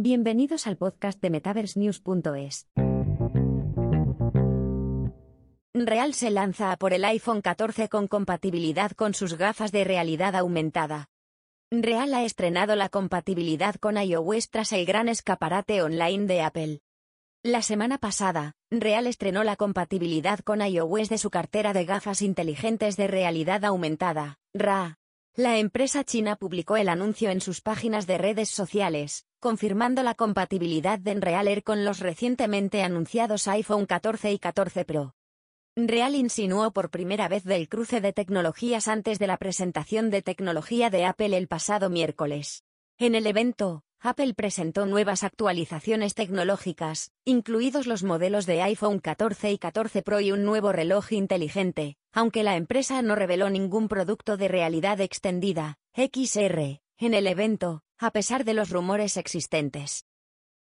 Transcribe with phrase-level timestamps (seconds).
[0.00, 2.68] Bienvenidos al podcast de MetaverseNews.es.
[5.74, 10.36] Real se lanza a por el iPhone 14 con compatibilidad con sus gafas de realidad
[10.36, 11.08] aumentada.
[11.72, 16.80] Real ha estrenado la compatibilidad con iOS tras el gran escaparate online de Apple.
[17.42, 22.96] La semana pasada, Real estrenó la compatibilidad con iOS de su cartera de gafas inteligentes
[22.96, 25.00] de realidad aumentada, RA.
[25.34, 30.98] La empresa china publicó el anuncio en sus páginas de redes sociales, confirmando la compatibilidad
[30.98, 35.14] de Real Air con los recientemente anunciados iPhone 14 y 14 Pro.
[35.76, 40.90] Real insinuó por primera vez del cruce de tecnologías antes de la presentación de tecnología
[40.90, 42.64] de Apple el pasado miércoles.
[42.98, 49.58] En el evento, Apple presentó nuevas actualizaciones tecnológicas, incluidos los modelos de iPhone 14 y
[49.58, 54.48] 14 Pro y un nuevo reloj inteligente, aunque la empresa no reveló ningún producto de
[54.48, 60.04] realidad extendida, XR, en el evento, a pesar de los rumores existentes.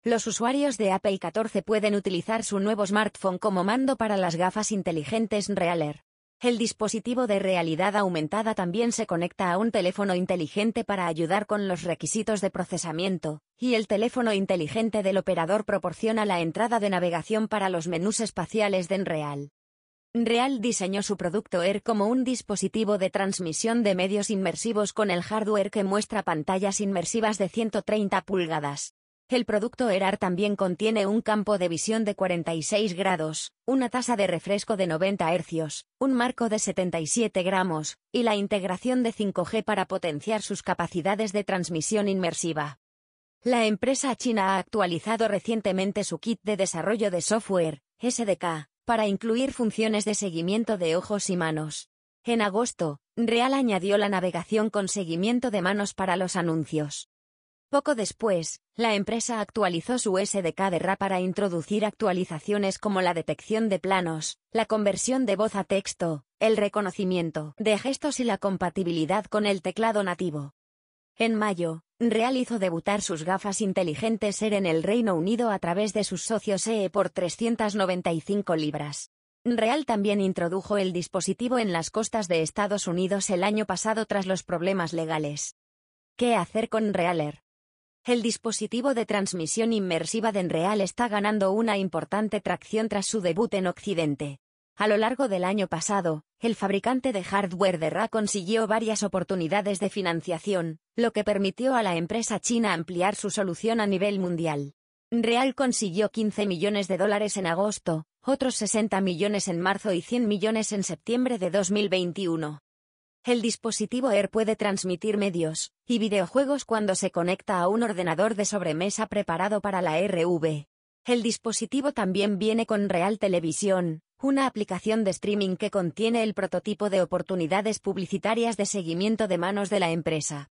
[0.03, 4.71] Los usuarios de Apple 14 pueden utilizar su nuevo smartphone como mando para las gafas
[4.71, 6.03] inteligentes Realer.
[6.41, 11.67] El dispositivo de realidad aumentada también se conecta a un teléfono inteligente para ayudar con
[11.67, 17.47] los requisitos de procesamiento, y el teléfono inteligente del operador proporciona la entrada de navegación
[17.47, 19.49] para los menús espaciales de Enreal.
[20.23, 25.21] Real diseñó su producto Air como un dispositivo de transmisión de medios inmersivos con el
[25.21, 28.93] hardware que muestra pantallas inmersivas de 130 pulgadas.
[29.27, 34.27] El producto ERAR también contiene un campo de visión de 46 grados, una tasa de
[34.27, 39.85] refresco de 90 Hz, un marco de 77 gramos, y la integración de 5G para
[39.85, 42.79] potenciar sus capacidades de transmisión inmersiva.
[43.43, 49.51] La empresa china ha actualizado recientemente su kit de desarrollo de software, SDK, para incluir
[49.51, 51.89] funciones de seguimiento de ojos y manos.
[52.23, 57.09] En agosto, Real añadió la navegación con seguimiento de manos para los anuncios.
[57.69, 63.69] Poco después, la empresa actualizó su SDK de RA para introducir actualizaciones como la detección
[63.69, 69.25] de planos, la conversión de voz a texto, el reconocimiento de gestos y la compatibilidad
[69.25, 70.53] con el teclado nativo.
[71.17, 75.93] En mayo, Real hizo debutar sus gafas inteligentes Air en el Reino Unido a través
[75.93, 79.11] de sus socios EE por 395 libras.
[79.45, 84.25] Real también introdujo el dispositivo en las costas de Estados Unidos el año pasado tras
[84.25, 85.55] los problemas legales.
[86.17, 87.43] ¿Qué hacer con Realer?
[88.03, 93.53] El dispositivo de transmisión inmersiva de Enreal está ganando una importante tracción tras su debut
[93.53, 94.39] en Occidente.
[94.77, 99.79] A lo largo del año pasado, el fabricante de hardware de RA consiguió varias oportunidades
[99.79, 104.73] de financiación, lo que permitió a la empresa china ampliar su solución a nivel mundial.
[105.11, 110.27] Real consiguió 15 millones de dólares en agosto, otros 60 millones en marzo y 100
[110.27, 112.59] millones en septiembre de 2021.
[113.23, 118.43] El dispositivo Air puede transmitir medios y videojuegos cuando se conecta a un ordenador de
[118.43, 120.67] sobremesa preparado para la RV.
[121.05, 126.89] El dispositivo también viene con Real Televisión, una aplicación de streaming que contiene el prototipo
[126.89, 130.49] de oportunidades publicitarias de seguimiento de manos de la empresa.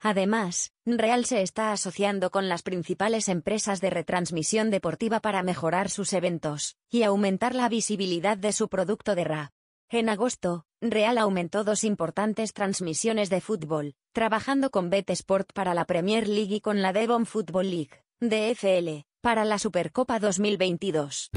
[0.00, 6.12] Además, Real se está asociando con las principales empresas de retransmisión deportiva para mejorar sus
[6.14, 9.52] eventos y aumentar la visibilidad de su producto de RA.
[9.90, 15.84] En agosto, Real aumentó dos importantes transmisiones de fútbol, trabajando con Bet Sport para la
[15.84, 21.30] Premier League y con la Devon Football League, DFL, para la Supercopa 2022.